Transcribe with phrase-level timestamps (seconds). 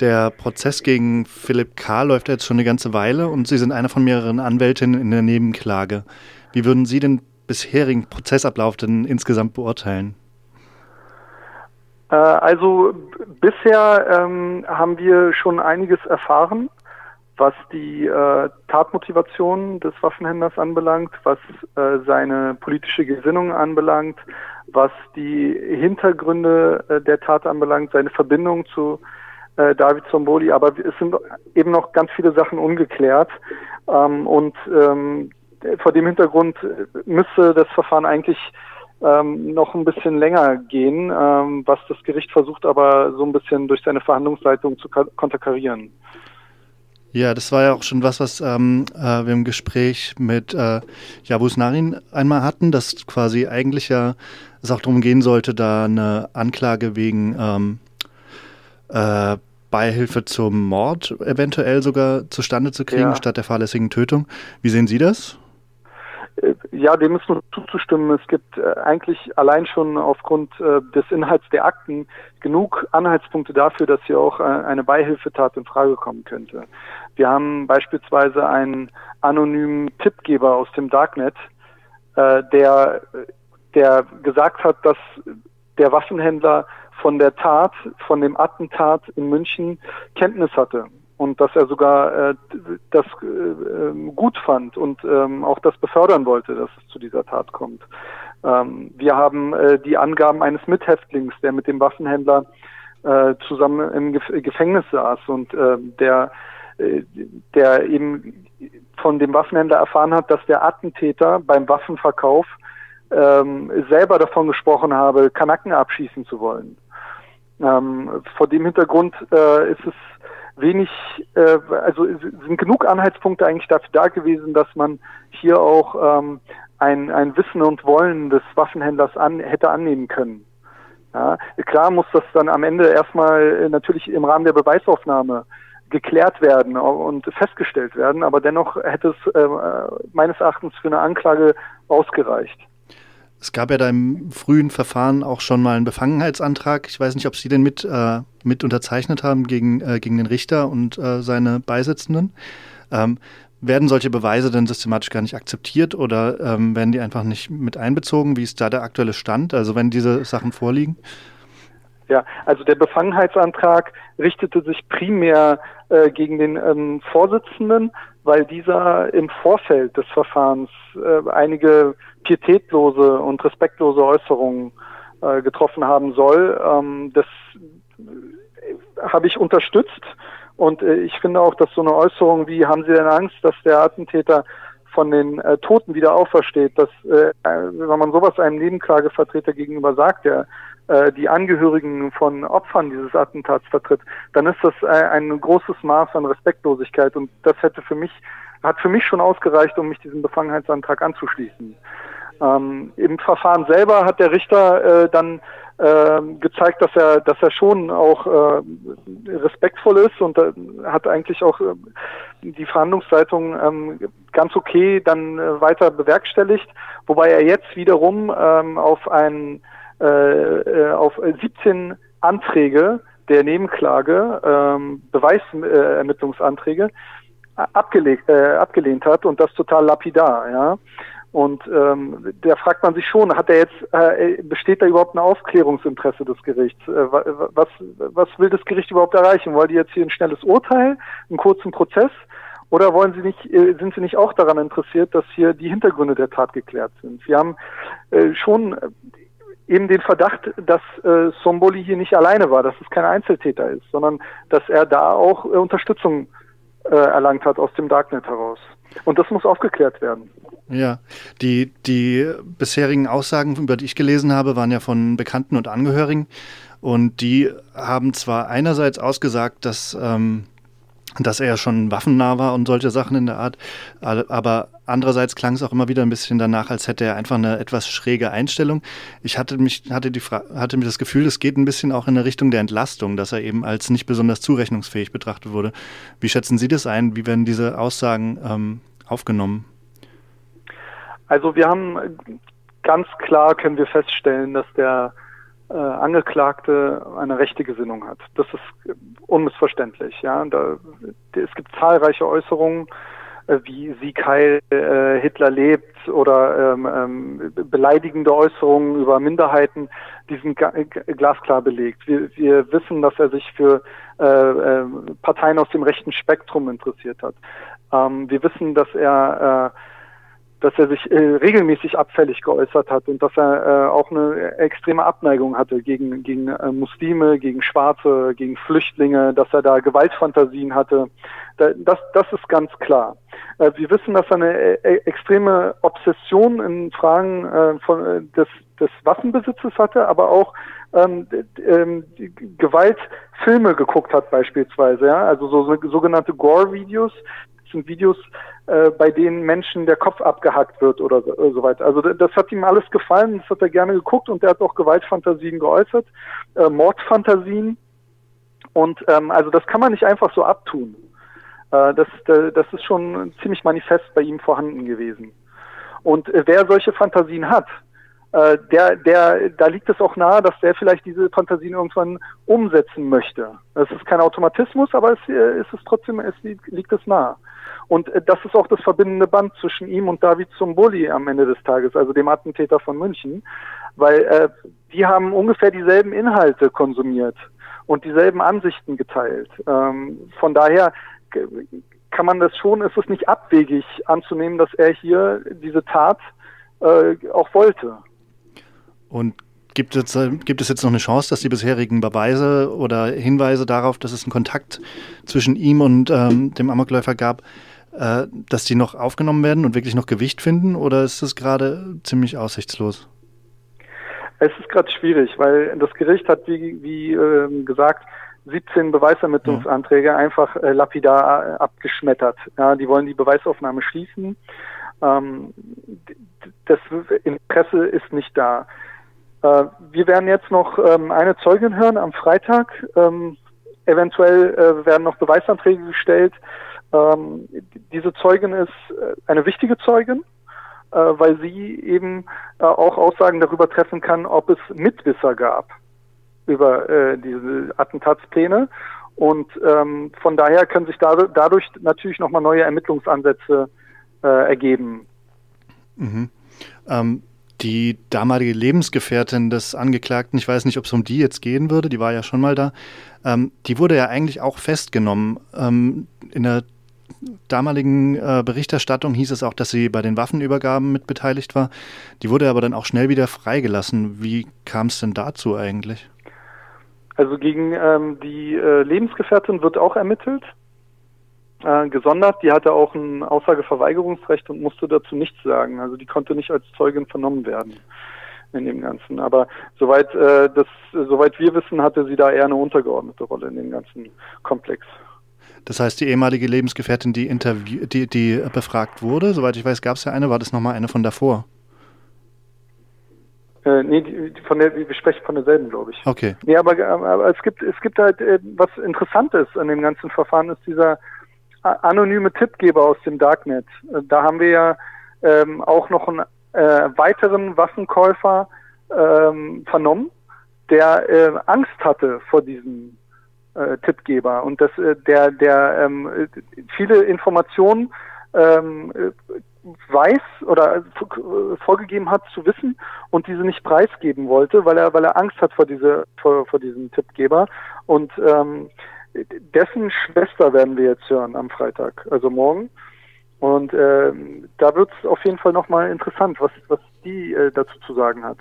[0.00, 2.04] Der Prozess gegen Philipp K.
[2.04, 5.20] läuft jetzt schon eine ganze Weile und Sie sind einer von mehreren Anwältinnen in der
[5.20, 6.04] Nebenklage.
[6.54, 10.14] Wie würden Sie den bisherigen Prozessablauf denn insgesamt beurteilen?
[12.10, 12.94] Äh, also
[13.42, 16.70] bisher ähm, haben wir schon einiges erfahren,
[17.36, 21.38] was die äh, Tatmotivation des Waffenhändlers anbelangt, was
[21.76, 24.18] äh, seine politische Gesinnung anbelangt,
[24.72, 29.19] was die Hintergründe äh, der Tat anbelangt, seine Verbindung zu äh,
[29.76, 30.50] David Zomboli.
[30.50, 31.14] Aber es sind
[31.54, 33.30] eben noch ganz viele Sachen ungeklärt.
[33.88, 35.30] Ähm, und ähm,
[35.82, 36.56] vor dem Hintergrund
[37.04, 38.38] müsste das Verfahren eigentlich
[39.02, 43.66] ähm, noch ein bisschen länger gehen, ähm, was das Gericht versucht aber so ein bisschen
[43.68, 45.90] durch seine Verhandlungsleitung zu konterkarieren.
[47.12, 50.80] Ja, das war ja auch schon was, was ähm, äh, wir im Gespräch mit äh,
[51.24, 54.14] Javus Narin einmal hatten, dass quasi eigentlich ja
[54.62, 57.78] es auch darum gehen sollte, da eine Anklage wegen ähm,
[58.90, 59.38] äh,
[59.70, 63.16] Beihilfe zum Mord eventuell sogar zustande zu kriegen, ja.
[63.16, 64.26] statt der fahrlässigen Tötung.
[64.62, 65.38] Wie sehen Sie das?
[66.36, 68.18] Äh, ja, dem ist nur zuzustimmen.
[68.18, 72.06] Es gibt äh, eigentlich allein schon aufgrund äh, des Inhalts der Akten
[72.40, 76.64] genug Anhaltspunkte dafür, dass hier auch eine Beihilfetat in Frage kommen könnte.
[77.16, 78.90] Wir haben beispielsweise einen
[79.20, 81.34] anonymen Tippgeber aus dem Darknet,
[82.16, 83.02] der,
[83.74, 84.96] der gesagt hat, dass
[85.76, 86.66] der Waffenhändler
[87.00, 87.72] von der Tat,
[88.06, 89.78] von dem Attentat in München
[90.14, 90.86] Kenntnis hatte
[91.20, 92.34] und dass er sogar äh,
[92.90, 97.24] das äh, ähm, gut fand und ähm, auch das befördern wollte, dass es zu dieser
[97.26, 97.82] Tat kommt.
[98.42, 102.46] Ähm, wir haben äh, die Angaben eines Mithäftlings, der mit dem Waffenhändler
[103.02, 106.32] äh, zusammen im Gef Gefängnis saß und äh, der,
[106.78, 107.02] äh,
[107.54, 108.46] der eben
[108.96, 112.46] von dem Waffenhändler erfahren hat, dass der Attentäter beim Waffenverkauf
[113.10, 116.78] ähm, selber davon gesprochen habe, Kanaken abschießen zu wollen.
[117.60, 119.94] Ähm, vor dem Hintergrund äh, ist es
[120.56, 120.88] wenig,
[121.34, 124.98] äh, also sind genug Anhaltspunkte eigentlich dafür da gewesen, dass man
[125.30, 126.40] hier auch ähm,
[126.78, 130.44] ein, ein Wissen und Wollen des Waffenhändlers an, hätte annehmen können.
[131.12, 135.44] Ja, klar muss das dann am Ende erstmal natürlich im Rahmen der Beweisaufnahme
[135.90, 139.48] geklärt werden und festgestellt werden, aber dennoch hätte es äh,
[140.12, 141.56] meines Erachtens für eine Anklage
[141.88, 142.58] ausgereicht.
[143.40, 146.86] Es gab ja da im frühen Verfahren auch schon mal einen Befangenheitsantrag.
[146.88, 150.26] Ich weiß nicht, ob Sie den mit, äh, mit unterzeichnet haben gegen, äh, gegen den
[150.26, 152.32] Richter und äh, seine Beisitzenden.
[152.90, 153.18] Ähm,
[153.62, 157.76] werden solche Beweise denn systematisch gar nicht akzeptiert oder ähm, werden die einfach nicht mit
[157.76, 158.36] einbezogen?
[158.36, 159.54] Wie ist da der aktuelle Stand?
[159.54, 160.96] Also wenn diese Sachen vorliegen?
[162.10, 165.60] Ja, also der Befangenheitsantrag richtete sich primär
[165.90, 167.92] äh, gegen den ähm, Vorsitzenden,
[168.24, 171.94] weil dieser im Vorfeld des Verfahrens äh, einige
[172.24, 174.72] pietätlose und respektlose Äußerungen
[175.22, 176.60] äh, getroffen haben soll.
[176.66, 177.26] Ähm, das
[177.98, 180.02] äh, habe ich unterstützt
[180.56, 183.54] und äh, ich finde auch, dass so eine Äußerung wie haben Sie denn Angst, dass
[183.64, 184.44] der Attentäter
[184.92, 190.24] von den äh, Toten wieder aufersteht, dass äh, wenn man sowas einem Nebenklagevertreter gegenüber sagt,
[190.24, 190.48] der
[190.90, 194.00] äh, die Angehörigen von Opfern dieses Attentats vertritt,
[194.32, 198.10] dann ist das äh, ein großes Maß an Respektlosigkeit und das hätte für mich
[198.62, 201.74] hat für mich schon ausgereicht, um mich diesem Befangenheitsantrag anzuschließen.
[202.42, 205.40] Ähm, Im Verfahren selber hat der Richter äh, dann
[205.78, 208.62] äh, gezeigt, dass er, dass er schon auch äh,
[209.30, 210.52] respektvoll ist und äh,
[210.84, 211.74] hat eigentlich auch äh,
[212.42, 214.00] die Verhandlungsleitung ähm,
[214.32, 216.68] ganz okay dann weiter bewerkstelligt,
[217.06, 219.62] wobei er jetzt wiederum ähm, auf ein
[220.00, 226.90] äh, äh auf 17 Anträge der Nebenklage, ähm, Beweisermittlungsanträge,
[227.72, 230.78] abgelegt, äh, abgelehnt hat und das total lapidar, ja.
[231.32, 235.20] Und ähm, da fragt man sich schon, hat er jetzt, äh, besteht da überhaupt ein
[235.20, 236.80] Aufklärungsinteresse des Gerichts?
[236.88, 237.68] Äh, was,
[237.98, 239.54] was will das Gericht überhaupt erreichen?
[239.54, 242.10] Wollen die jetzt hier ein schnelles Urteil, einen kurzen Prozess?
[242.70, 246.16] Oder wollen sie nicht, äh, sind sie nicht auch daran interessiert, dass hier die Hintergründe
[246.16, 247.22] der Tat geklärt sind?
[247.24, 247.54] Sie haben
[248.10, 248.76] äh, schon
[249.70, 253.84] eben den Verdacht, dass äh, Somboli hier nicht alleine war, dass es kein Einzeltäter ist,
[253.92, 256.26] sondern dass er da auch äh, Unterstützung
[256.84, 258.58] äh, erlangt hat aus dem Darknet heraus.
[259.04, 260.28] Und das muss aufgeklärt werden.
[260.68, 260.98] Ja,
[261.40, 262.28] die, die
[262.58, 266.26] bisherigen Aussagen, über die ich gelesen habe, waren ja von Bekannten und Angehörigen.
[266.80, 270.44] Und die haben zwar einerseits ausgesagt, dass, ähm,
[271.18, 273.58] dass er schon waffennah war und solche Sachen in der Art,
[274.00, 277.58] aber andererseits klang es auch immer wieder ein bisschen danach, als hätte er einfach eine
[277.58, 278.82] etwas schräge Einstellung.
[279.22, 282.14] Ich hatte mich, hatte die hatte mir das Gefühl, es geht ein bisschen auch in
[282.14, 285.72] der Richtung der Entlastung, dass er eben als nicht besonders zurechnungsfähig betrachtet wurde.
[286.20, 287.16] Wie schätzen Sie das ein?
[287.16, 289.64] Wie werden diese Aussagen ähm, aufgenommen?
[291.26, 291.96] Also wir haben
[292.82, 295.12] ganz klar können wir feststellen, dass der
[295.70, 298.18] äh, Angeklagte eine rechte Gesinnung hat.
[298.34, 298.96] Das ist
[299.26, 300.20] unmissverständlich.
[300.22, 300.76] Ja, da,
[301.32, 302.86] es gibt zahlreiche Äußerungen,
[303.46, 309.88] äh, wie Sieg Heil äh, Hitler lebt oder ähm, ähm, beleidigende Äußerungen über Minderheiten,
[310.28, 312.06] die sind glasklar belegt.
[312.06, 313.82] Wir, wir wissen, dass er sich für
[314.18, 314.84] äh, äh,
[315.22, 317.34] Parteien aus dem rechten Spektrum interessiert hat.
[317.92, 319.78] Ähm, wir wissen, dass er äh,
[320.60, 325.04] dass er sich äh, regelmäßig abfällig geäußert hat und dass er äh, auch eine extreme
[325.04, 331.06] Abneigung hatte gegen, gegen äh, Muslime, gegen Schwarze, gegen Flüchtlinge, dass er da Gewaltfantasien hatte.
[331.56, 333.16] Da, das, das ist ganz klar.
[333.58, 334.52] Äh, wir wissen, dass er eine
[334.84, 338.48] äh, extreme Obsession in Fragen äh, von, äh, des,
[338.78, 340.52] des Waffenbesitzes hatte, aber auch
[340.92, 341.26] ähm,
[341.66, 342.04] ähm,
[342.58, 347.12] Gewaltfilme geguckt hat beispielsweise, ja, also so, so sogenannte Gore-Videos,
[347.72, 348.16] sind Videos,
[348.66, 351.84] äh, bei denen Menschen der Kopf abgehackt wird oder so, oder so weiter.
[351.84, 354.74] Also das hat ihm alles gefallen, das hat er gerne geguckt und er hat auch
[354.74, 356.06] Gewaltfantasien geäußert,
[356.56, 357.76] äh, Mordfantasien.
[358.72, 360.94] Und ähm, also das kann man nicht einfach so abtun.
[361.72, 365.32] Äh, das, das ist schon ziemlich manifest bei ihm vorhanden gewesen.
[366.02, 367.66] Und äh, wer solche Fantasien hat,
[368.32, 373.08] äh, der, der, da liegt es auch nahe, dass der vielleicht diese Fantasien irgendwann umsetzen
[373.08, 373.58] möchte.
[373.74, 377.34] Das ist kein Automatismus, aber es, äh, es ist trotzdem, es liegt, liegt es nahe.
[377.90, 381.44] Und äh, das ist auch das verbindende Band zwischen ihm und David Zumbuli am Ende
[381.44, 383.42] des Tages, also dem Attentäter von München,
[383.96, 384.48] weil äh,
[384.92, 387.36] die haben ungefähr dieselben Inhalte konsumiert
[387.86, 389.50] und dieselben Ansichten geteilt.
[389.66, 390.92] Ähm, von daher
[392.12, 396.18] kann man das schon, ist es nicht abwegig anzunehmen, dass er hier diese Tat
[396.78, 397.98] äh, auch wollte.
[399.08, 399.34] Und
[399.74, 403.98] gibt es, gibt es jetzt noch eine Chance, dass die bisherigen Beweise oder Hinweise darauf,
[403.98, 404.80] dass es einen Kontakt
[405.26, 407.42] zwischen ihm und ähm, dem Amokläufer gab,
[407.92, 410.76] äh, dass die noch aufgenommen werden und wirklich noch Gewicht finden?
[410.76, 413.08] Oder ist das gerade ziemlich aussichtslos?
[414.38, 418.06] Es ist gerade schwierig, weil das Gericht hat, wie, wie äh, gesagt,
[418.46, 420.16] 17 Beweisermittlungsanträge ja.
[420.16, 422.36] einfach äh, lapidar äh, abgeschmettert.
[422.56, 424.36] Ja, die wollen die Beweisaufnahme schließen.
[425.02, 425.52] Ähm,
[426.66, 426.78] das
[427.24, 428.66] Interesse ist nicht da.
[429.42, 432.72] Äh, wir werden jetzt noch ähm, eine Zeugin hören am Freitag.
[432.96, 433.36] Ähm,
[433.86, 436.32] eventuell äh, werden noch Beweisanträge gestellt.
[436.92, 437.48] Ähm,
[437.92, 440.24] diese Zeugin ist äh, eine wichtige Zeugin,
[440.92, 442.24] äh, weil sie eben
[442.58, 445.68] äh, auch Aussagen darüber treffen kann, ob es Mitwisser gab
[446.46, 448.68] über diese Attentatspläne.
[449.14, 453.70] Und ähm, von daher können sich da, dadurch natürlich nochmal neue Ermittlungsansätze
[454.22, 455.06] ergeben.
[455.94, 456.28] Mhm.
[456.88, 457.22] Ähm,
[457.62, 461.88] die damalige Lebensgefährtin des Angeklagten, ich weiß nicht, ob es um die jetzt gehen würde,
[461.88, 462.72] die war ja schon mal da,
[463.24, 465.38] ähm, die wurde ja eigentlich auch festgenommen.
[465.54, 466.64] Ähm, in der
[467.48, 471.70] damaligen äh, Berichterstattung hieß es auch, dass sie bei den Waffenübergaben mit beteiligt war.
[472.22, 474.22] Die wurde aber dann auch schnell wieder freigelassen.
[474.22, 476.08] Wie kam es denn dazu eigentlich?
[477.16, 480.42] Also gegen ähm, die äh, Lebensgefährtin wird auch ermittelt,
[481.62, 482.42] äh, gesondert.
[482.42, 485.80] Die hatte auch ein Aussageverweigerungsrecht und musste dazu nichts sagen.
[485.80, 487.74] Also die konnte nicht als Zeugin vernommen werden
[488.52, 489.20] in dem Ganzen.
[489.20, 489.46] Aber
[489.78, 493.70] soweit äh, das, soweit wir wissen, hatte sie da eher eine untergeordnete Rolle in dem
[493.70, 494.08] ganzen
[494.42, 494.86] Komplex.
[495.64, 499.96] Das heißt, die ehemalige Lebensgefährtin, die, interview die, die befragt wurde, soweit ich weiß, gab
[499.96, 501.44] es ja eine, war das nochmal eine von davor?
[503.64, 506.06] Äh, nee, die, von der, wir sprechen von derselben, glaube ich.
[506.06, 506.34] Okay.
[506.46, 510.48] Nee, aber, aber es gibt, es gibt halt, äh, was Interessantes an dem ganzen Verfahren
[510.48, 510.98] ist dieser
[511.62, 513.66] anonyme Tippgeber aus dem Darknet.
[513.92, 514.76] Äh, da haben wir ja
[515.22, 518.48] ähm, auch noch einen äh, weiteren Waffenkäufer
[518.96, 520.10] ähm, vernommen,
[520.70, 522.96] der äh, Angst hatte vor diesem
[523.54, 526.28] äh, Tippgeber und dass äh, der, der ähm,
[526.76, 527.92] viele Informationen
[528.34, 528.92] ähm,
[529.88, 532.78] weiß oder äh, vorgegeben hat zu wissen
[533.10, 536.58] und diese nicht preisgeben wollte, weil er, weil er Angst hat vor diese, vor, vor
[536.58, 537.46] diesem Tippgeber.
[537.86, 538.70] Und ähm,
[539.54, 542.70] dessen Schwester werden wir jetzt hören am Freitag, also morgen.
[543.40, 547.78] Und ähm, da wird es auf jeden Fall nochmal interessant, was, was die äh, dazu
[547.86, 548.38] zu sagen hat.